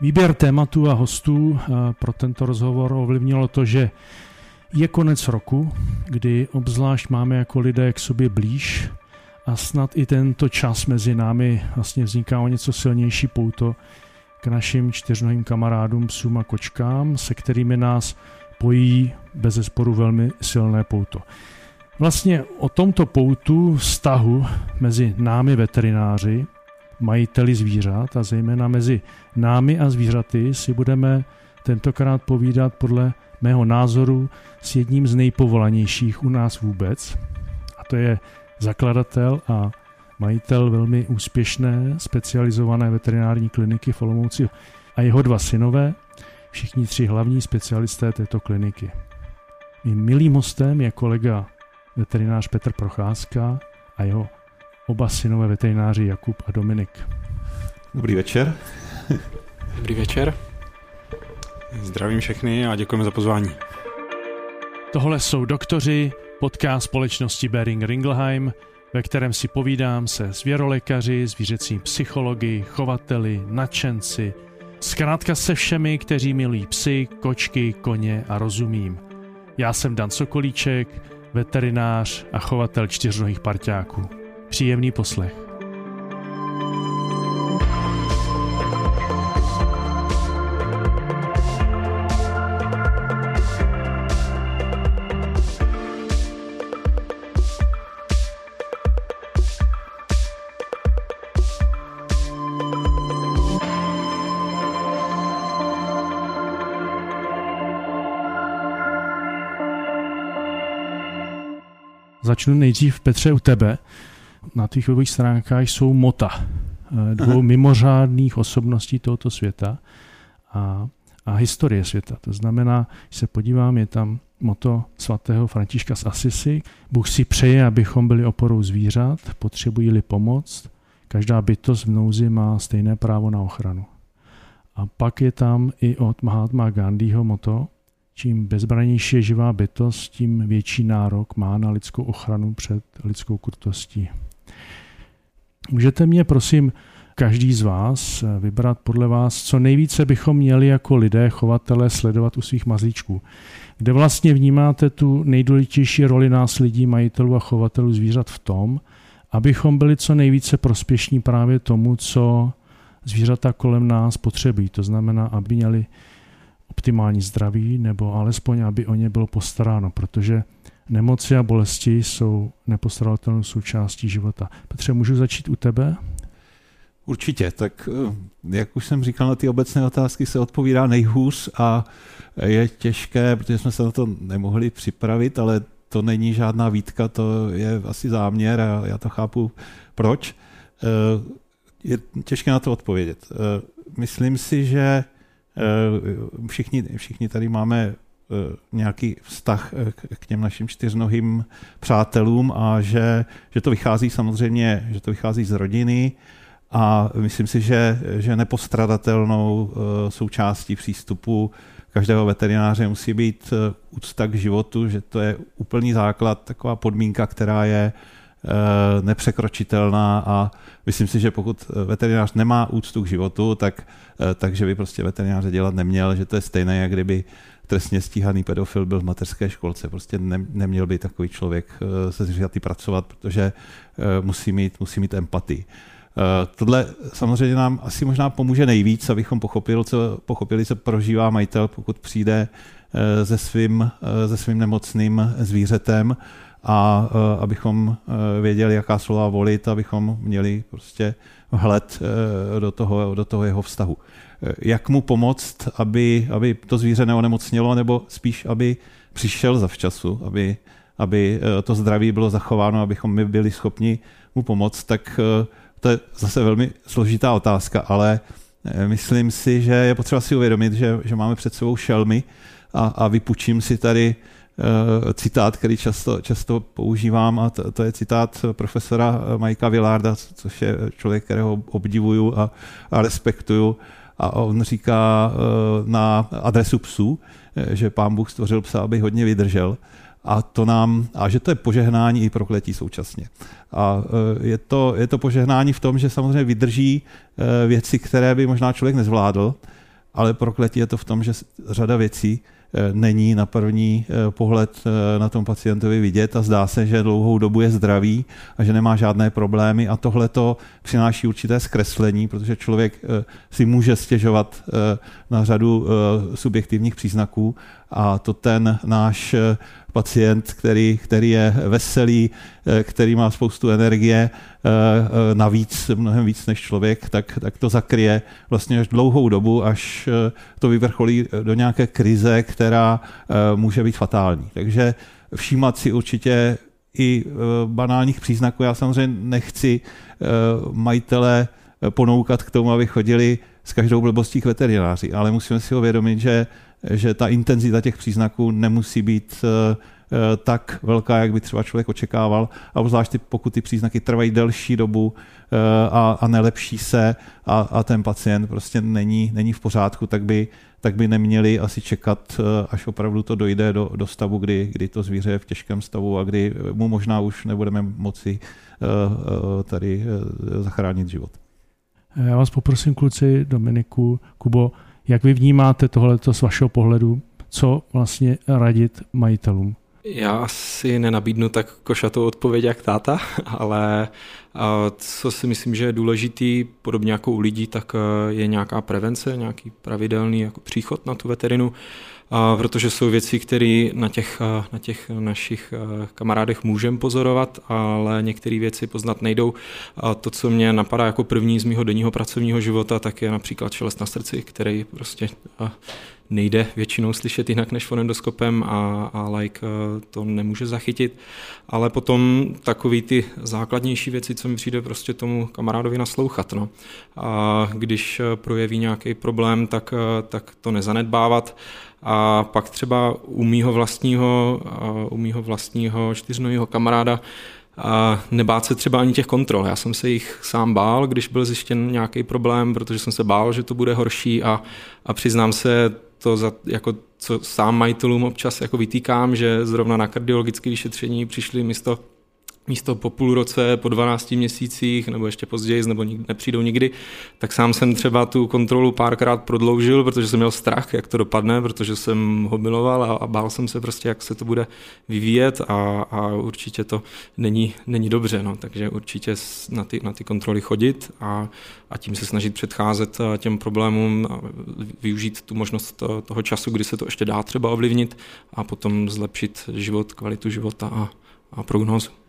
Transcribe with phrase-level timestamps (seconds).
[0.00, 1.58] Výběr tématu a hostů
[1.98, 3.90] pro tento rozhovor ovlivnilo to, že
[4.74, 5.72] je konec roku,
[6.04, 8.90] kdy obzvlášť máme jako lidé k sobě blíž
[9.46, 13.76] a snad i tento čas mezi námi vlastně vzniká o něco silnější pouto
[14.40, 18.16] k našim čtyřnohým kamarádům, psům a kočkám, se kterými nás
[18.58, 21.20] pojí bez zesporu velmi silné pouto.
[21.98, 24.46] Vlastně o tomto poutu vztahu
[24.80, 26.46] mezi námi veterináři,
[27.00, 29.00] majiteli zvířat a zejména mezi
[29.36, 31.24] námi a zvířaty si budeme
[31.62, 34.30] tentokrát povídat podle mého názoru
[34.62, 37.18] s jedním z nejpovolanějších u nás vůbec.
[37.78, 38.18] A to je
[38.58, 39.70] zakladatel a
[40.18, 44.48] majitel velmi úspěšné specializované veterinární kliniky v Olomouci
[44.96, 45.94] a jeho dva synové,
[46.50, 48.90] všichni tři hlavní specialisté této kliniky.
[49.84, 51.46] Mým milým hostem je kolega
[51.96, 53.58] veterinář Petr Procházka
[53.96, 54.28] a jeho
[54.90, 56.88] oba synové veterináři Jakub a Dominik.
[57.94, 58.54] Dobrý večer.
[59.76, 60.34] Dobrý večer.
[61.82, 63.50] Zdravím všechny a děkujeme za pozvání.
[64.92, 68.52] Tohle jsou doktoři, podcast společnosti Bering Ringelheim,
[68.94, 74.34] ve kterém si povídám se zvěrolékaři, zvířecí psychologi, chovateli, nadšenci,
[74.80, 78.98] zkrátka se všemi, kteří milují psy, kočky, koně a rozumím.
[79.58, 80.88] Já jsem Dan Sokolíček,
[81.34, 84.19] veterinář a chovatel čtyřnohých parťáků.
[84.50, 85.50] Příjemný poslech.
[112.22, 113.78] Začnu nejdřív, Petře, u tebe.
[114.54, 117.42] Na těch webových stránkách jsou mota eh, dvou Aha.
[117.42, 119.78] mimořádných osobností tohoto světa
[120.52, 120.88] a,
[121.26, 122.16] a historie světa.
[122.20, 126.62] To znamená, když se podívám, je tam moto svatého Františka z Asisi.
[126.90, 130.68] Bůh si přeje, abychom byli oporou zvířat, potřebují-li pomoc.
[131.08, 133.84] Každá bytost v nouzi má stejné právo na ochranu.
[134.76, 137.68] A pak je tam i od Mahatma Gandhiho moto,
[138.14, 144.08] čím bezbranější je živá bytost, tím větší nárok má na lidskou ochranu před lidskou krutostí.
[145.70, 146.72] Můžete mě, prosím,
[147.14, 152.42] každý z vás vybrat podle vás, co nejvíce bychom měli jako lidé, chovatele, sledovat u
[152.42, 153.22] svých mazlíčků.
[153.78, 158.80] Kde vlastně vnímáte tu nejdůležitější roli nás lidí, majitelů a chovatelů zvířat v tom,
[159.32, 162.52] abychom byli co nejvíce prospěšní právě tomu, co
[163.04, 164.68] zvířata kolem nás potřebují.
[164.68, 165.86] To znamená, aby měli
[166.70, 170.42] optimální zdraví, nebo alespoň, aby o ně bylo postaráno, protože
[170.90, 174.50] nemoci a bolesti jsou nepostradatelnou součástí života.
[174.68, 175.96] Petře, můžu začít u tebe?
[177.06, 178.14] Určitě, tak eh,
[178.44, 181.84] jak už jsem říkal, na ty obecné otázky se odpovídá nejhůř a
[182.46, 187.48] je těžké, protože jsme se na to nemohli připravit, ale to není žádná výtka, to
[187.48, 189.52] je asi záměr a já to chápu
[189.94, 190.34] proč.
[190.82, 190.86] Eh,
[191.84, 193.18] je těžké na to odpovědět.
[193.32, 193.36] Eh,
[193.96, 195.04] myslím si, že
[196.48, 197.94] všichni, všichni tady máme
[198.72, 201.44] nějaký vztah eh, k těm našim čtyřnohým
[201.80, 206.12] přátelům a že, že to vychází samozřejmě, že to vychází z rodiny
[206.70, 209.72] a myslím si, že, že nepostradatelnou
[210.08, 211.50] součástí přístupu
[211.92, 213.52] každého veterináře musí být
[213.90, 217.92] úcta k životu, že to je úplný základ, taková podmínka, která je
[219.00, 220.50] nepřekročitelná a
[220.86, 223.86] myslím si, že pokud veterinář nemá úctu k životu, tak
[224.34, 227.24] takže by prostě veterináře dělat neměl, že to je stejné, jak kdyby
[227.70, 229.88] trestně stíhaný pedofil byl v mateřské školce.
[229.88, 235.00] Prostě ne, neměl by takový člověk eh, se zřízaty pracovat, protože eh, musí mít, musí
[235.00, 235.64] mít empatii.
[236.56, 241.98] Tohle samozřejmě nám asi možná pomůže nejvíc, abychom pochopili, co, pochopili, co prožívá majitel, pokud
[241.98, 242.48] přijde
[243.24, 243.90] se svým,
[244.26, 246.16] se svým nemocným zvířetem
[246.64, 247.08] a
[247.40, 247.96] abychom
[248.42, 251.14] věděli, jaká slova volit, abychom měli prostě
[251.52, 252.02] vhled
[252.58, 253.96] do toho, do toho jeho vztahu
[254.62, 258.76] jak mu pomoct, aby, aby to zvíře neonemocnělo, nebo spíš, aby
[259.12, 260.56] přišel zavčasu, aby,
[260.98, 263.98] aby eh, to zdraví bylo zachováno, abychom my byli schopni
[264.34, 265.46] mu pomoct, tak eh,
[265.80, 268.20] to je zase velmi složitá otázka, ale
[268.64, 272.22] eh, myslím si, že je potřeba si uvědomit, že, že máme před sebou šelmy
[272.74, 274.16] a, a vypučím si tady
[275.14, 280.76] citát, který často, často používám a to, to je citát profesora Majka Villarda, což je
[280.96, 282.50] člověk, kterého obdivuju a,
[282.90, 283.76] a respektuju
[284.20, 285.36] a on říká eh,
[285.86, 287.18] na adresu psů,
[287.56, 289.78] eh, že pán Bůh stvořil psa, aby hodně vydržel
[290.24, 293.28] a to nám, a že to je požehnání i prokletí současně.
[293.72, 297.02] A eh, je to, je to požehnání v tom, že samozřejmě vydrží
[297.66, 299.54] věci, které by možná člověk nezvládl,
[300.14, 301.32] ale prokletí je to v tom, že
[301.68, 302.40] řada věcí
[302.92, 307.38] není na první eh, pohled eh, na tom pacientovi vidět a zdá se, že dlouhou
[307.38, 308.24] dobu je zdravý
[308.58, 309.88] a že nemá žádné problémy.
[309.88, 313.04] A tohle to přináší určité zkreslení, protože člověk
[313.50, 314.62] si může stěžovat
[315.30, 315.86] na řadu
[316.34, 317.54] subjektivních příznaků
[317.90, 319.34] a to ten náš
[319.92, 322.30] pacient, který, který je veselý,
[322.66, 327.68] eh, který má spoustu energie, eh, eh, navíc, mnohem víc než člověk, tak, tak to
[327.68, 330.08] zakryje vlastně až dlouhou dobu, až
[330.58, 333.00] to vyvrcholí do nějaké krize, která
[333.54, 334.48] může být fatální.
[334.54, 334.94] Takže
[335.34, 336.58] všímat si určitě
[336.98, 337.24] i
[337.66, 338.62] banálních příznaků.
[338.62, 339.80] Já samozřejmě nechci
[340.72, 341.48] majitele
[341.90, 346.46] ponoukat k tomu, aby chodili s každou blbostí k veterináři, ale musíme si uvědomit, že
[346.90, 349.76] že ta intenzita těch příznaků nemusí být eh,
[350.12, 354.76] eh, tak velká, jak by třeba člověk očekával, a obzvlášť pokud ty příznaky trvají delší
[354.76, 355.56] dobu eh,
[355.90, 357.16] a, a nelepší se
[357.46, 360.48] a, a ten pacient prostě není, není v pořádku, tak by,
[360.80, 362.40] tak by neměli asi čekat,
[362.70, 366.18] až opravdu to dojde do, do stavu, kdy, kdy to zvíře je v těžkém stavu
[366.18, 368.40] a kdy mu možná už nebudeme moci
[369.64, 370.04] tady
[370.60, 371.30] zachránit život.
[372.16, 374.72] Já vás poprosím, kluci, Dominiku, Kubo,
[375.08, 377.20] jak vy vnímáte tohleto z vašeho pohledu?
[377.48, 379.76] Co vlastně radit majitelům?
[380.04, 384.08] Já si nenabídnu tak košatou odpověď jak táta, ale
[384.96, 389.36] co si myslím, že je důležitý, podobně jako u lidí, tak e, je nějaká prevence,
[389.36, 391.72] nějaký pravidelný jako příchod na tu veterinu,
[392.56, 394.40] protože jsou věci, které na těch,
[394.72, 395.74] na těch našich
[396.14, 399.54] kamarádech můžeme pozorovat, ale některé věci poznat nejdou.
[399.96, 403.72] A to, co mě napadá jako první z mého denního pracovního života, tak je například
[403.72, 405.28] šelest na srdci, který prostě
[406.30, 411.18] nejde většinou slyšet jinak než fonendoskopem a, a like eh, to nemůže zachytit.
[411.68, 416.52] Ale potom takový ty základnější věci, co mi přijde prostě tomu kamarádovi naslouchat.
[416.52, 416.68] No.
[417.16, 421.56] A když eh, projeví nějaký problém, tak, eh, tak to nezanedbávat.
[422.02, 424.60] A pak třeba u mýho vlastního,
[425.10, 427.20] u mýho vlastního čtyřnohého kamaráda
[427.76, 429.66] a nebát se třeba ani těch kontrol.
[429.66, 433.52] Já jsem se jich sám bál, když byl zjištěn nějaký problém, protože jsem se bál,
[433.52, 434.62] že to bude horší a,
[435.06, 440.06] a přiznám se, to za, jako co sám majitelům občas jako vytýkám, že zrovna na
[440.06, 441.98] kardiologické vyšetření přišli místo
[442.70, 446.90] místo po půl roce, po 12 měsících, nebo ještě později, nebo nepřijdou nikdy,
[447.38, 451.62] tak sám jsem třeba tu kontrolu párkrát prodloužil, protože jsem měl strach, jak to dopadne,
[451.62, 454.66] protože jsem ho miloval a, a bál jsem se prostě, jak se to bude
[455.08, 457.02] vyvíjet a, a určitě to
[457.36, 458.56] není, není dobře, no.
[458.56, 459.34] takže určitě
[459.70, 461.48] na ty, na ty kontroly chodit a,
[461.90, 464.40] a tím se snažit předcházet eh, těm problémům a
[465.02, 468.16] využít tu možnost eh, toho času, kdy se to ještě dá třeba ovlivnit
[468.54, 471.10] a potom zlepšit život, kvalitu života a,
[471.52, 472.19] a prognózu.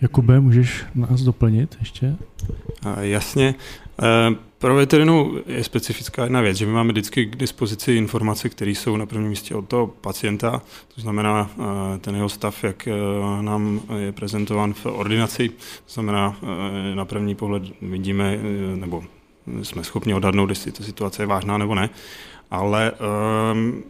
[0.00, 2.16] Jakube, můžeš nás doplnit ještě?
[3.00, 3.54] Jasně.
[4.02, 8.70] E, pro veterinu je specifická jedna věc, že my máme vždycky k dispozici informace, které
[8.70, 10.62] jsou na prvním místě od toho pacienta,
[10.94, 11.50] to znamená
[11.94, 12.92] e, ten jeho stav, jak e,
[13.40, 16.36] nám je prezentován v ordinaci, to znamená
[16.94, 18.38] na první pohled vidíme,
[18.74, 19.04] nebo
[19.62, 21.90] jsme schopni odhadnout, jestli ta situace je vážná nebo ne
[22.50, 22.92] ale
[23.52, 23.82] um,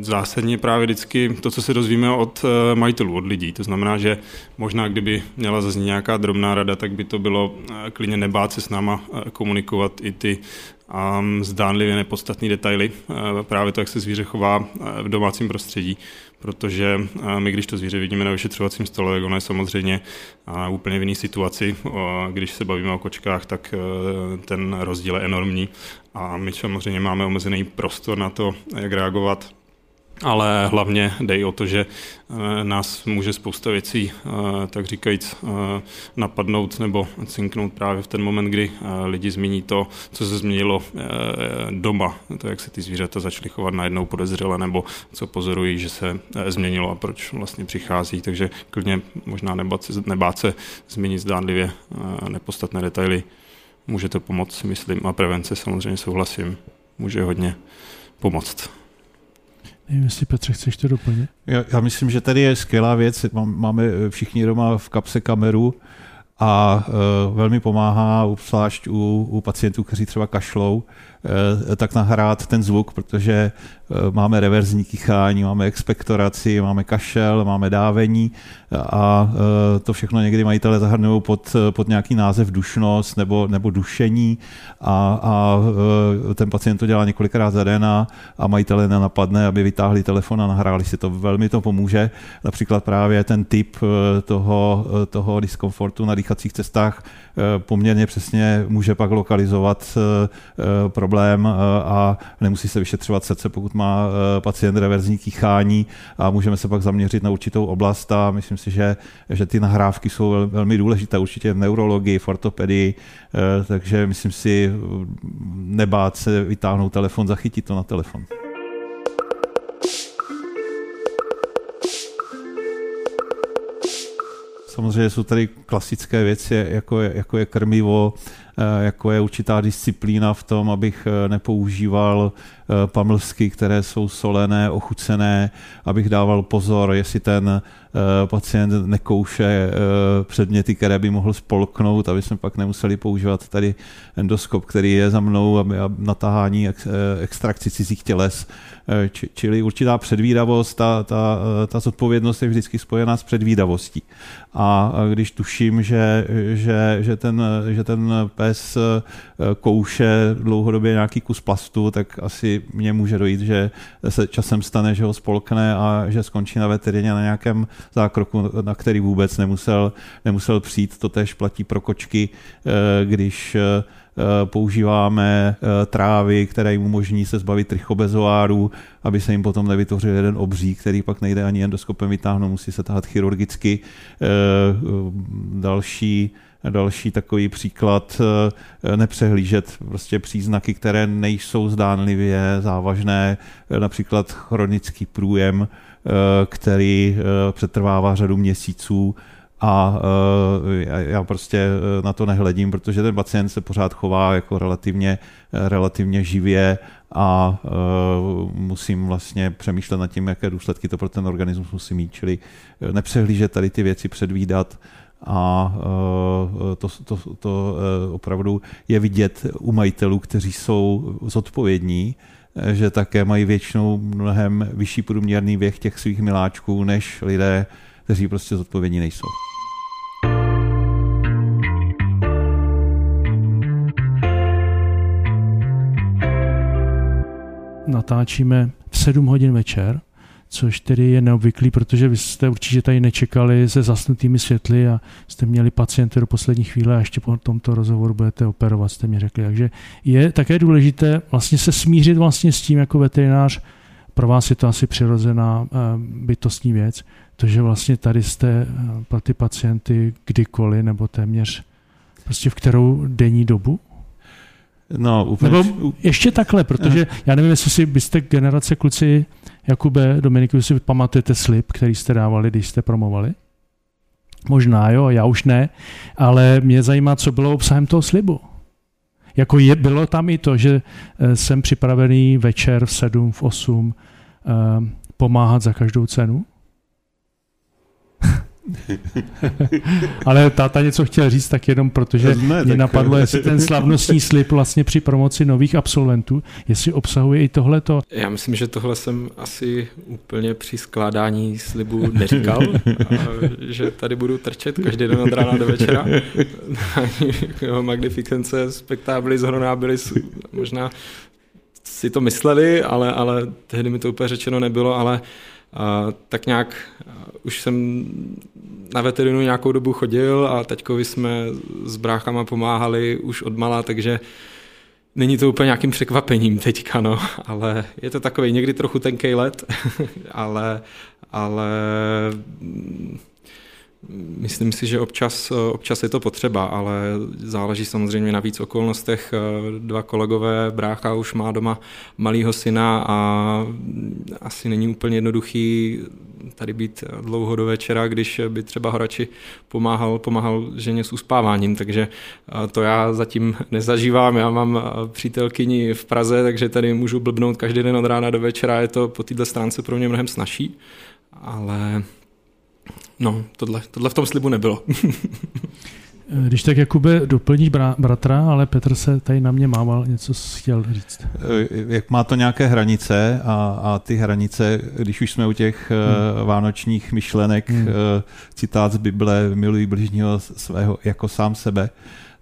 [0.00, 3.52] zásadně právě vždycky to, co se dozvíme od uh, majitelů, od lidí.
[3.52, 4.18] To znamená, že
[4.58, 8.60] možná kdyby měla zaznít nějaká drobná rada, tak by to bylo uh, klidně nebát se
[8.60, 10.38] s náma uh, komunikovat i ty
[11.18, 14.66] um, zdánlivě nepodstatné detaily, uh, právě to, jak se zvíře chová uh,
[15.02, 15.98] v domácím prostředí
[16.38, 17.00] protože
[17.38, 20.00] my, když to zvíře vidíme na vyšetřovacím stole, tak ono je samozřejmě
[20.70, 21.76] úplně v jiné situaci.
[22.32, 23.74] Když se bavíme o kočkách, tak
[24.44, 25.68] ten rozdíl je enormní
[26.14, 29.57] a my samozřejmě máme omezený prostor na to, jak reagovat
[30.22, 31.86] ale hlavně jde o to, že
[32.30, 35.82] eh, nás může spousta věcí, eh, tak říkajíc, eh,
[36.16, 38.70] napadnout nebo cinknout právě v ten moment, kdy
[39.04, 40.82] lidi zmíní to, co se změnilo
[41.70, 46.20] doma, to, jak se ty zvířata začaly chovat najednou podezřele, nebo co pozorují, že se
[46.46, 48.20] změnilo a proč vlastně přichází.
[48.20, 50.54] Takže klidně možná nebát se, nebát se
[50.88, 51.70] změnit zdánlivě
[52.28, 53.22] nepodstatné detaily.
[53.86, 56.56] Může to pomoct, myslím, a prevence samozřejmě souhlasím.
[56.98, 57.56] Může hodně
[58.20, 58.77] pomoct.
[59.88, 61.30] Nevím, jestli Petře chceš to doplnit.
[61.46, 63.26] Já, já myslím, že tady je skvělá věc.
[63.32, 65.74] Máme všichni doma v kapse kameru
[66.38, 70.82] a uh, velmi pomáhá, obzvlášť u, u pacientů, kteří třeba kašlou,
[71.66, 73.52] uh, tak nahrát ten zvuk, protože
[73.88, 78.32] uh, máme reverzní kýchání, máme expektoraci, máme kašel, máme dávení
[78.92, 79.32] a
[79.82, 84.38] to všechno někdy majitele zahrnují pod, pod nějaký název dušnost nebo, nebo dušení
[84.80, 85.58] a, a
[86.34, 88.06] ten pacient to dělá několikrát za den a,
[88.38, 91.10] a majitele nenapadne, aby vytáhli telefon a nahráli si to.
[91.10, 92.10] Velmi to pomůže.
[92.44, 93.76] Například právě ten typ
[94.24, 97.04] toho, toho diskomfortu na dýchacích cestách
[97.58, 99.98] poměrně přesně může pak lokalizovat
[100.88, 101.46] problém problém
[101.84, 104.08] a nemusí se vyšetřovat srdce, pokud má
[104.40, 105.86] pacient reverzní kýchání
[106.18, 108.96] a můžeme se pak zaměřit na určitou oblast a myslím si, že,
[109.30, 112.94] že ty nahrávky jsou velmi důležité určitě v neurologii, v ortopedii,
[113.66, 114.72] takže myslím si
[115.54, 118.47] nebát se vytáhnout telefon, zachytit to na telefon.
[124.78, 128.14] Samozřejmě jsou tady klasické věci, jako je, jako je krmivo,
[128.58, 134.70] eh, jako je určitá disciplína v tom, abych eh, nepoužíval eh, pamlsky, které jsou solené,
[134.70, 135.50] ochucené,
[135.84, 137.62] abych dával pozor, jestli ten
[138.26, 139.70] pacient nekouše
[140.22, 143.74] předměty, které by mohl spolknout, aby jsme pak nemuseli používat tady
[144.16, 146.68] endoskop, který je za mnou, aby natáhání
[147.20, 148.46] extrakci cizích těles
[148.90, 154.02] Eh, čili určitá předvídavost, ta, ta, eh, ta zodpovědnost je vždycky spojená s předvídavostí.
[154.54, 159.02] A když tuším, že, že, že, ten, že ten pes eh,
[159.60, 163.70] kouše dlouhodobě nějaký kus plastu, tak asi mně může dojít, že
[164.08, 168.74] se časem stane, že ho spolkne a že skončí na veterině na nějakém zákroku, na
[168.74, 169.92] který vůbec nemusel,
[170.24, 170.98] nemusel přijít.
[170.98, 172.28] To tež platí pro kočky,
[173.04, 173.56] když
[174.18, 178.70] Eh, používáme eh, trávy, které jim umožní se zbavit trichobezoáru,
[179.02, 182.82] aby se jim potom nevytvořil jeden obří, který pak nejde ani endoskopem vytáhnout, musí se
[182.82, 183.78] tahat chirurgicky.
[184.22, 184.26] Eh,
[185.52, 186.30] další
[186.70, 188.20] Další takový příklad,
[188.96, 193.38] nepřehlížet prostě příznaky, které nejsou zdánlivě závažné,
[193.78, 195.68] například chronický průjem,
[196.46, 197.16] který
[197.52, 199.14] přetrvává řadu měsíců,
[199.60, 200.00] a
[200.64, 205.18] uh, já prostě eh, na to nehledím, protože ten pacient se pořád chová jako relativně,
[205.52, 206.78] eh, relativně živě
[207.14, 207.58] a
[208.52, 212.38] musím vlastně přemýšlet nad tím, jaké důsledky to pro ten organismus musí mít, čili
[212.92, 214.78] nepřehlížet tady ty věci, předvídat
[215.26, 215.74] a
[216.78, 217.76] to, to, to
[218.12, 222.16] opravdu je vidět u majitelů, kteří jsou zodpovědní,
[222.72, 227.66] že také mají většinou mnohem vyšší průměrný věk těch svých miláčků, než lidé,
[228.04, 229.28] kteří prostě zodpovědní nejsou.
[237.88, 240.00] natáčíme v 7 hodin večer,
[240.48, 245.46] což tedy je neobvyklý, protože vy jste určitě tady nečekali se zasnutými světly a jste
[245.46, 249.44] měli pacienty do poslední chvíle a ještě po tomto rozhovoru budete operovat, jste mi řekli.
[249.44, 249.70] Takže
[250.04, 253.60] je také důležité vlastně se smířit vlastně s tím jako veterinář,
[254.14, 257.04] pro vás je to asi přirozená eh, bytostní věc,
[257.36, 261.62] to, že vlastně tady jste eh, pro ty pacienty kdykoliv nebo téměř
[262.24, 263.80] prostě v kterou denní dobu?
[264.96, 265.50] No, úplně.
[265.50, 269.26] Nebo ještě takhle, protože já nevím, jestli si byste generace kluci
[269.66, 273.34] Jakube, Dominiku, si pamatujete slib, který jste dávali, když jste promovali?
[274.48, 275.68] Možná jo, já už ne,
[276.16, 278.40] ale mě zajímá, co bylo obsahem toho slibu.
[279.36, 280.82] Jako je, bylo tam i to, že
[281.18, 284.52] eh, jsem připravený večer v 7, v 8 eh,
[285.16, 286.44] pomáhat za každou cenu?
[290.26, 292.76] Ale táta něco chtěl říct tak jenom, protože ne, mě tak...
[292.76, 298.00] napadlo, jestli ten slavnostní slib vlastně při promoci nových absolventů, jestli obsahuje i tohleto.
[298.10, 302.62] Já myslím, že tohle jsem asi úplně při skládání slibu neříkal,
[303.68, 306.06] že tady budu trčet každý den od rána do večera.
[307.80, 310.12] Magnificence, Spectabilis, Honorabilis,
[310.52, 310.90] možná
[311.84, 315.20] si to mysleli, ale, ale tehdy mi to úplně řečeno nebylo, ale
[315.72, 318.04] Uh, tak nějak uh, už jsem
[318.94, 321.46] na veterinu nějakou dobu chodil a teďkovi jsme
[321.84, 324.20] s bráchama pomáhali už od mala, takže
[325.14, 329.64] není to úplně nějakým překvapením teďka, no, ale je to takový někdy trochu tenký let,
[330.30, 330.82] ale,
[331.32, 331.70] ale
[334.36, 337.02] Myslím si, že občas, občas je to potřeba, ale
[337.36, 339.34] záleží samozřejmě na víc okolnostech.
[339.78, 341.80] Dva kolegové, brácha už má doma
[342.18, 343.66] malýho syna a
[344.40, 345.98] asi není úplně jednoduchý
[346.58, 349.28] tady být dlouho do večera, když by třeba Horači
[349.68, 352.08] pomáhal, pomáhal ženě s uspáváním, takže
[352.72, 354.36] to já zatím nezažívám.
[354.36, 358.80] Já mám přítelkyni v Praze, takže tady můžu blbnout každý den od rána do večera,
[358.80, 360.78] je to po této stránce pro mě mnohem snažší,
[361.32, 362.02] ale
[363.20, 364.82] No, tohle, tohle v tom slibu nebylo.
[366.30, 370.84] Když tak Jakube doplní bra, bratra, ale Petr se tady na mě mával, něco chtěl
[370.92, 371.26] říct.
[371.88, 376.46] Jak má to nějaké hranice a, a ty hranice, když už jsme u těch hmm.
[376.46, 377.86] vánočních myšlenek, hmm.
[378.54, 381.90] citát z Bible, milují bližního svého jako sám sebe,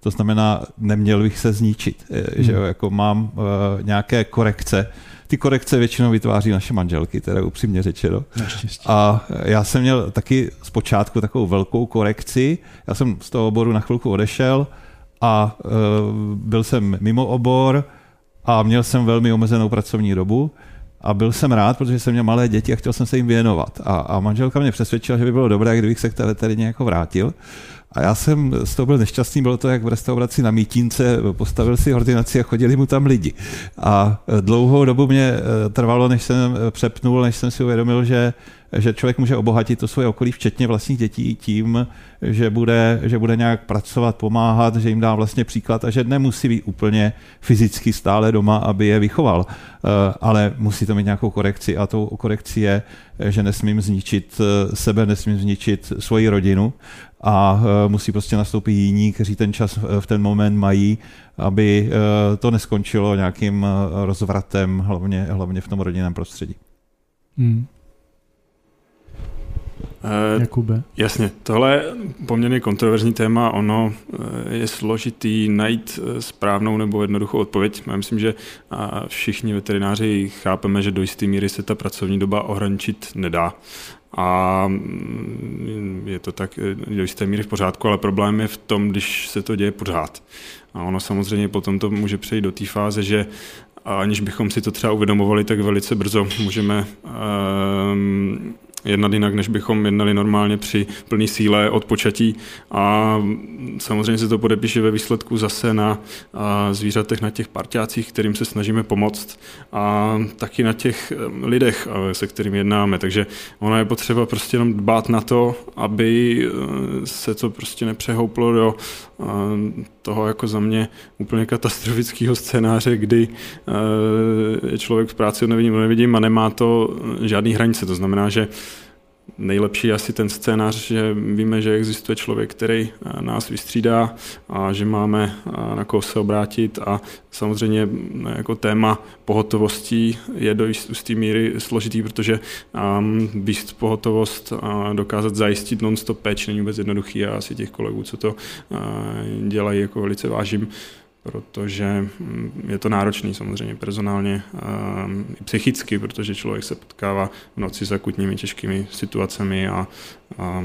[0.00, 2.44] to znamená, neměl bych se zničit, hmm.
[2.44, 3.30] že jo, jako mám
[3.82, 4.86] nějaké korekce,
[5.26, 8.24] ty korekce většinou vytváří naše manželky, teda upřímně řečeno.
[8.86, 12.58] A já jsem měl taky zpočátku takovou velkou korekci.
[12.86, 14.66] Já jsem z toho oboru na chvilku odešel
[15.20, 15.70] a uh,
[16.34, 17.84] byl jsem mimo obor
[18.44, 20.50] a měl jsem velmi omezenou pracovní dobu
[21.00, 23.80] a byl jsem rád, protože jsem měl malé děti a chtěl jsem se jim věnovat.
[23.84, 26.84] A, a manželka mě přesvědčila, že by bylo dobré, kdybych se k té veterině jako
[26.84, 27.34] vrátil.
[27.92, 31.76] A já jsem z toho byl nešťastný, bylo to jak v restauraci na Mítínce, postavil
[31.76, 33.32] si ordinaci a chodili mu tam lidi.
[33.78, 38.34] A dlouhou dobu mě eh, trvalo, než jsem přepnul, než jsem si uvědomil, že
[38.72, 41.86] že člověk může obohatit to svoje okolí, včetně vlastních dětí, tím,
[42.22, 46.48] že bude, že bude nějak pracovat, pomáhat, že jim dá vlastně příklad a že nemusí
[46.48, 49.46] být úplně fyzicky stále doma, aby je vychoval,
[50.20, 52.82] ale musí to mít nějakou korekci a tou korekcí je,
[53.18, 54.40] že nesmím zničit
[54.74, 56.72] sebe, nesmím zničit svoji rodinu
[57.26, 60.98] a eh, musí prostě nastoupit jiní, kteří ten čas v ten moment mají,
[61.38, 61.90] aby
[62.38, 63.66] to neskončilo nějakým
[64.04, 66.54] rozvratem, hlavně, hlavně v tom rodinném prostředí.
[67.38, 67.66] Hmm.
[70.40, 70.82] Jakube?
[70.96, 71.84] Jasně, tohle je
[72.26, 73.92] poměrně kontroverzní téma, ono
[74.50, 77.82] je složitý najít správnou nebo jednoduchou odpověď.
[77.86, 78.34] Já myslím, že
[79.08, 83.54] všichni veterináři chápeme, že do jisté míry se ta pracovní doba ohraničit nedá.
[84.16, 88.88] A mm, je to tak do jisté míry v pořádku, ale problém je v tom,
[88.88, 90.22] když se to děje pořád.
[90.74, 93.26] A ono samozřejmě potom to může přejít do té fáze, že
[93.84, 96.86] aniž bychom si to třeba uvědomovali, tak velice brzo můžeme
[97.92, 98.54] um,
[98.86, 102.36] jednat jinak, než bychom jednali normálně při plné síle od počatí
[102.70, 103.16] a
[103.78, 105.98] samozřejmě se to podepíše ve výsledku zase na
[106.72, 109.40] zvířatech, na těch parťácích, kterým se snažíme pomoct
[109.72, 111.12] a taky na těch
[111.42, 112.98] lidech, se kterými jednáme.
[112.98, 113.26] Takže
[113.58, 116.42] ono je potřeba prostě jenom dbát na to, aby
[117.02, 118.74] e, se to prostě nepřehouplo do
[120.02, 120.88] toho jako za mě
[121.18, 127.52] úplně katastrofického scénáře, kdy e, je člověk v práci nevidím, nevidím a nemá to žádný
[127.52, 127.86] hranice.
[127.86, 128.48] To znamená, že
[129.38, 134.14] nejlepší asi ten scénář, že víme, že existuje člověk, který eh, nás vystřídá
[134.48, 137.00] a že máme eh, na koho se obrátit a
[137.30, 137.88] samozřejmě
[138.26, 142.40] eh, jako téma pohotovostí je do jisté míry složitý, protože
[143.34, 148.16] být pohotovost a dokázat zajistit non-stop péč není vůbec jednoduchý a asi těch kolegů, co
[148.16, 148.34] to
[149.48, 150.68] dělají, jako velice vážím
[151.26, 154.42] protože mm, je to náročný samozřejmě personálně
[155.40, 159.88] i psychicky, protože člověk se potkává v noci s akutními těžkými situacemi a,
[160.38, 160.64] a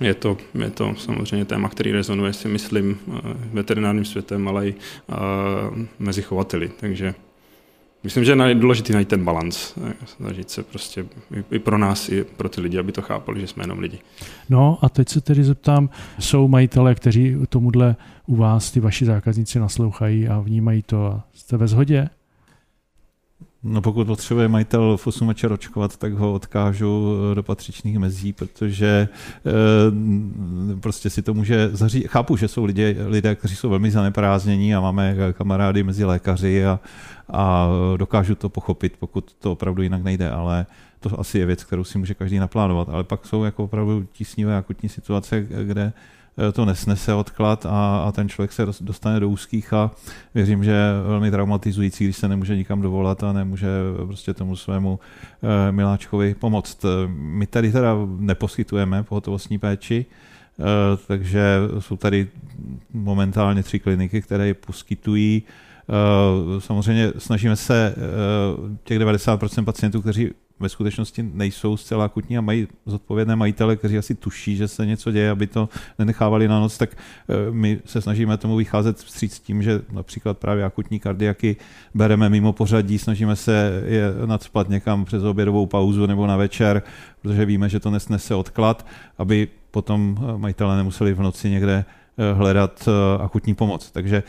[0.00, 2.98] je to, je to samozřejmě téma, který rezonuje si myslím
[3.52, 4.74] veterinárním světem, ale i
[5.98, 6.70] mezi chovateli.
[6.80, 7.14] Takže
[8.06, 11.06] myslím, že je důležité najít ten balans, snažit se prostě
[11.50, 13.98] i pro nás, i pro ty lidi, aby to chápali, že jsme jenom lidi.
[14.50, 19.58] No a teď se tedy zeptám, jsou majitele, kteří tomuhle u vás ty vaši zákazníci
[19.58, 22.08] naslouchají a vnímají to a jste ve shodě?
[23.62, 29.08] No pokud potřebuje majitel v 8 večer očkovat, tak ho odkážu do patřičných mezí, protože
[29.46, 32.08] e, prostě si to může zařídit.
[32.08, 36.80] Chápu, že jsou lidé, lidé, kteří jsou velmi zaneprázdnění a máme kamarády mezi lékaři a,
[37.28, 40.66] a dokážu to pochopit, pokud to opravdu jinak nejde, ale
[41.00, 42.88] to asi je věc, kterou si může každý naplánovat.
[42.88, 46.15] Ale pak jsou jako opravdu tísnivé akutní situace, kde Eh,
[46.52, 49.90] to nesnese odklad a, a ten člověk se dostane do úzkých a
[50.34, 53.68] věřím, že je velmi traumatizující, když se nemůže nikam dovolat a nemůže
[54.06, 55.00] prostě tomu svému
[55.42, 56.84] eh, miláčkovi pomoct.
[57.08, 60.06] My tady teda neposkytujeme pohotovostní péči,
[60.58, 60.62] eh,
[61.06, 62.28] takže jsou tady
[62.92, 65.42] momentálně tři kliniky, které ji poskytují.
[66.58, 67.94] Samozřejmě snažíme se
[68.84, 74.14] těch 90% pacientů, kteří ve skutečnosti nejsou zcela akutní a mají zodpovědné majitele, kteří asi
[74.14, 78.36] tuší, že se něco děje, aby to nenechávali na noc, tak eh, my se snažíme
[78.36, 81.56] tomu vycházet vstříc tím, že například právě akutní kardiaky
[81.94, 86.82] bereme mimo pořadí, snažíme se je nadspat někam přes obědovou pauzu nebo na večer,
[87.22, 88.86] protože víme, že to nesnese odklad,
[89.18, 91.84] aby potom eh, majitele nemuseli v noci někde
[92.34, 92.88] hledat
[93.20, 93.90] akutní pomoc.
[93.90, 94.22] Takže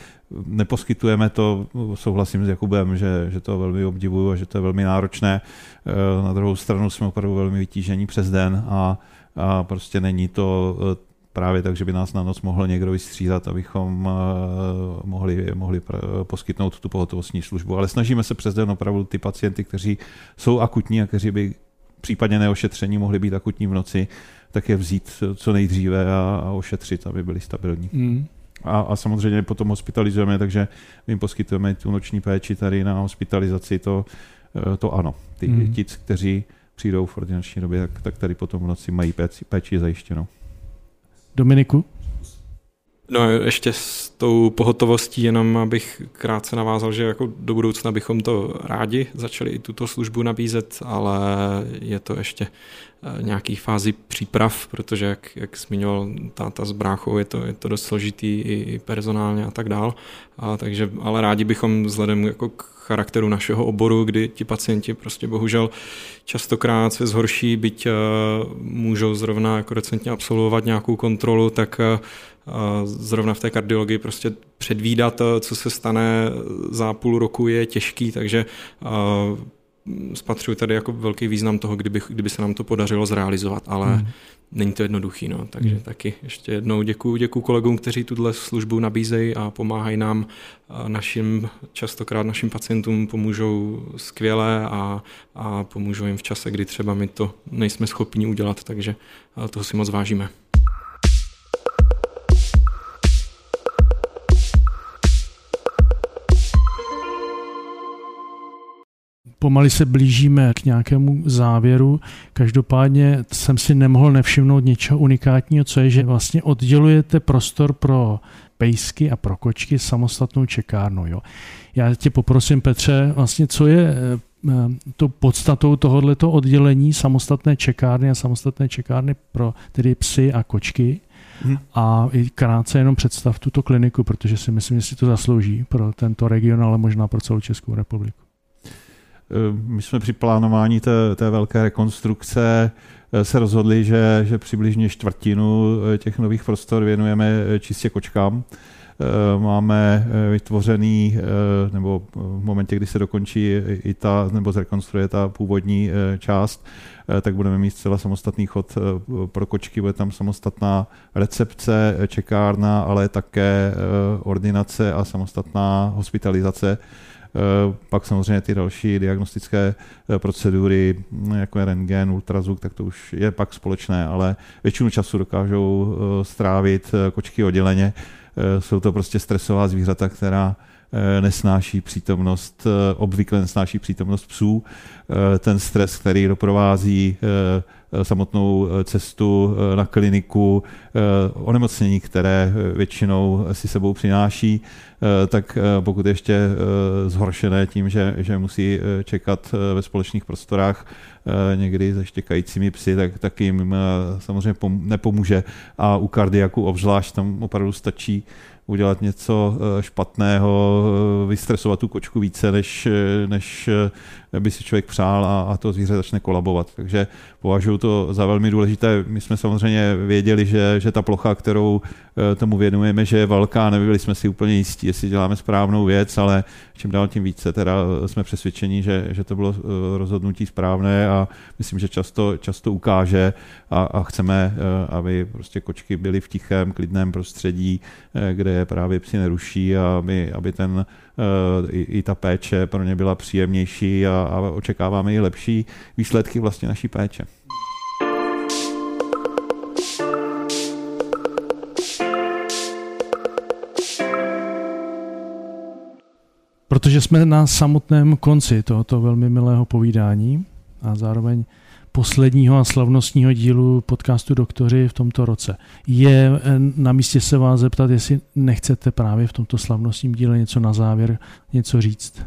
[0.45, 4.83] neposkytujeme to, souhlasím s Jakubem, že, že to velmi obdivuju a že to je velmi
[4.83, 5.41] náročné.
[5.41, 8.99] Eh, na druhou stranu jsme opravdu velmi vytížení přes den a,
[9.35, 13.47] a prostě není to eh, právě tak, že by nás na noc mohl někdo vystřídat,
[13.47, 15.81] abychom eh, mohli, mohli
[16.23, 17.77] poskytnout tu pohotovostní službu.
[17.77, 19.97] Ale snažíme se přes den opravdu ty pacienty, kteří
[20.37, 21.55] jsou akutní a kteří by
[22.01, 24.07] případně neošetření mohli být akutní v noci,
[24.51, 27.89] tak je vzít co nejdříve a, a ošetřit, aby byli stabilní.
[27.93, 28.25] Mm.
[28.63, 30.67] A, a samozřejmě potom hospitalizujeme, takže
[31.07, 34.05] jim poskytujeme tu noční péči tady na hospitalizaci, to,
[34.73, 35.15] eh, to ano.
[35.37, 35.73] Ty, mm.
[35.73, 36.43] Ti, kteří
[36.75, 40.27] přijdou v ordinační době, tak, tak tady potom v noci mají péči, péči zajištěnou.
[41.35, 41.85] Dominiku?
[43.09, 48.53] No ještě s tou pohotovostí jenom abych krátce navázal, že jako do budoucna bychom to
[48.63, 51.19] rádi začali i tuto službu nabízet, ale
[51.81, 57.25] je to ještě eh, nějaký fázi příprav, protože jak, jak zmiňoval táta s bráchou, je
[57.25, 59.95] to, je to dost složitý i personálně a tak dál.
[60.37, 65.27] A takže, ale rádi bychom vzhledem jako k charakteru našeho oboru, kdy ti pacienti prostě
[65.27, 65.69] bohužel
[66.25, 67.93] častokrát se zhorší, byť uh,
[68.61, 71.99] můžou zrovna jako recentně absolvovat nějakou kontrolu, tak uh,
[72.85, 76.29] zrovna v té kardiologii prostě předvídat, co se stane
[76.71, 78.45] za půl roku je těžký, takže
[80.13, 84.07] spatřuji tady jako velký význam toho, kdyby, kdyby se nám to podařilo zrealizovat, ale hmm.
[84.51, 85.27] není to jednoduchý.
[85.27, 85.47] No.
[85.49, 85.79] Takže hmm.
[85.79, 90.27] taky ještě jednou děkuji děkuji kolegům, kteří tuhle službu nabízejí a pomáhají nám,
[90.87, 95.03] našim, častokrát našim pacientům pomůžou skvěle a,
[95.35, 98.95] a pomůžou jim v čase, kdy třeba my to nejsme schopni udělat, takže
[99.49, 100.29] toho si moc vážíme.
[109.39, 111.99] Pomali se blížíme k nějakému závěru.
[112.33, 118.19] Každopádně jsem si nemohl nevšimnout něčeho unikátního, co je, že vlastně oddělujete prostor pro
[118.57, 121.07] pejsky a pro kočky samostatnou čekárnu.
[121.07, 121.21] Jo.
[121.75, 124.19] Já tě poprosím, Petře, vlastně co je eh,
[124.95, 130.99] to podstatou tohoto oddělení samostatné čekárny a samostatné čekárny pro tedy psy a kočky.
[131.41, 131.57] Hmm.
[131.73, 135.93] A i krátce jenom představ tuto kliniku, protože si myslím, že si to zaslouží pro
[135.93, 138.26] tento region, ale možná pro celou Českou republiku.
[139.31, 139.35] Eh,
[139.67, 142.71] my jsme při plánování té, té velké rekonstrukce
[143.13, 148.43] eh, se rozhodli, že, že přibližně čtvrtinu eh, těch nových prostor věnujeme čistě kočkám.
[149.37, 151.17] Máme vytvořený,
[151.73, 156.65] nebo v momentě, kdy se dokončí i ta, nebo zrekonstruuje ta původní část,
[157.21, 158.77] tak budeme mít zcela samostatný chod
[159.25, 163.73] pro kočky, bude tam samostatná recepce, čekárna, ale také
[164.23, 166.77] ordinace a samostatná hospitalizace
[167.37, 169.75] Eh, pak samozřejmě ty další diagnostické
[170.09, 174.89] eh, procedury, hm, jako je rengen, ultrazvuk, tak to už je pak společné, ale většinu
[174.89, 177.93] času dokážou eh, strávit kočky odděleně.
[178.59, 180.55] Jsou to prostě stresová zvířata, která
[181.21, 184.63] nesnáší přítomnost, obvykle nesnáší přítomnost psů.
[185.39, 187.17] Ten stres, který doprovází
[188.03, 190.63] samotnou cestu na kliniku,
[191.33, 194.61] onemocnění, které většinou si sebou přináší,
[195.01, 200.85] Eh, tak eh, pokud ještě eh, zhoršené tím, že, že musí čekat ve společných prostorách
[201.55, 203.75] někdy se štěkajícími psy, tak, tak jim
[204.19, 205.43] samozřejmě nepomůže.
[205.77, 208.23] A u kardiaku obzvlášť tam opravdu stačí
[208.67, 210.83] udělat něco špatného,
[211.27, 212.87] vystresovat tu kočku více, než,
[213.27, 213.69] než
[214.39, 216.73] by si člověk přál a, a to zvíře začne kolabovat.
[216.75, 217.07] Takže
[217.41, 219.05] považuji to za velmi důležité.
[219.07, 221.81] My jsme samozřejmě věděli, že, že ta plocha, kterou
[222.31, 226.17] eh, tomu věnujeme, že je velká, nebyli jsme si úplně jistí, jestli děláme správnou věc,
[226.17, 230.45] ale čím dál tím více teda eh, jsme přesvědčeni, že, že to bylo eh, rozhodnutí
[230.45, 231.27] správné a
[231.59, 233.33] myslím, že často, často ukáže
[233.69, 234.55] a, a chceme,
[234.89, 237.81] aby prostě kočky byly v tichém, klidném prostředí,
[238.33, 240.85] kde je právě psi neruší a aby, aby ten
[241.69, 245.65] i, i ta péče pro ně byla příjemnější a, a očekáváme i lepší
[245.97, 247.23] výsledky vlastně naší péče.
[256.67, 260.45] Protože jsme na samotném konci tohoto velmi milého povídání
[260.81, 261.45] a zároveň
[261.97, 265.57] posledního a slavnostního dílu podcastu Doktoři v tomto roce.
[265.87, 266.39] Je eh,
[266.75, 271.19] na místě se vás zeptat, jestli nechcete právě v tomto slavnostním díle něco na závěr,
[271.53, 272.25] něco říct.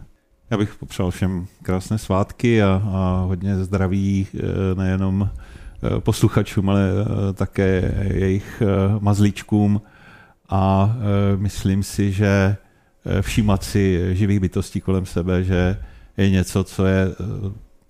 [0.50, 4.40] Já bych popřál všem krásné svátky a, a hodně zdraví eh,
[4.74, 6.90] nejenom eh, posluchačům, ale
[7.34, 8.62] také jejich
[8.98, 9.82] mazlíčkům
[10.48, 10.96] a
[11.36, 12.56] myslím si, že
[13.20, 15.76] všímat si živých bytostí kolem sebe, že
[16.16, 17.06] je něco, co je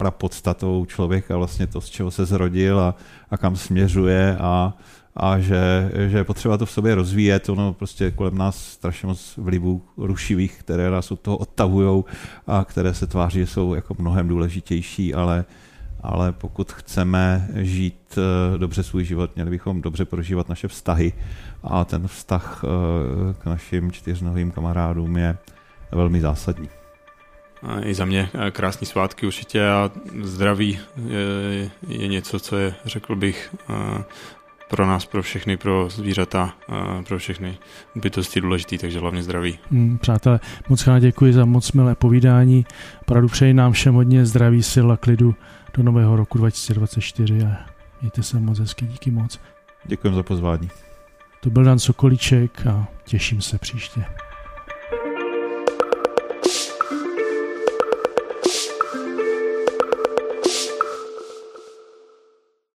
[0.00, 2.94] prapodstatou člověka, vlastně to, z čeho se zrodil a,
[3.30, 4.72] a kam směřuje a,
[5.16, 9.36] a že, že je potřeba to v sobě rozvíjet, ono prostě kolem nás strašně moc
[9.36, 12.04] vlivů rušivých, které nás od toho odtahují
[12.46, 15.44] a které se tváří, jsou jako mnohem důležitější, ale,
[16.00, 21.12] ale pokud chceme žít eh, dobře svůj život, měli bychom dobře prožívat naše vztahy
[21.62, 25.38] a ten vztah eh, k našim čtyřnovým kamarádům je
[25.92, 26.79] velmi zásadní.
[27.82, 29.90] I za mě krásný svátky určitě a
[30.22, 33.54] zdraví je, je něco, co je, řekl bych,
[34.70, 36.54] pro nás, pro všechny, pro zvířata,
[37.08, 37.58] pro všechny
[37.94, 39.58] bytosti důležitý, takže hlavně zdraví.
[39.70, 42.66] Hmm, přátelé, moc krát děkuji za moc milé povídání.
[43.02, 45.34] Opravdu přeji nám všem hodně zdraví, sil a klidu
[45.76, 47.56] do nového roku 2024 a
[48.00, 49.40] mějte se moc hezky, díky moc.
[49.84, 50.70] Děkuji za pozvání.
[51.40, 54.04] To byl Dan Sokoliček a těším se příště.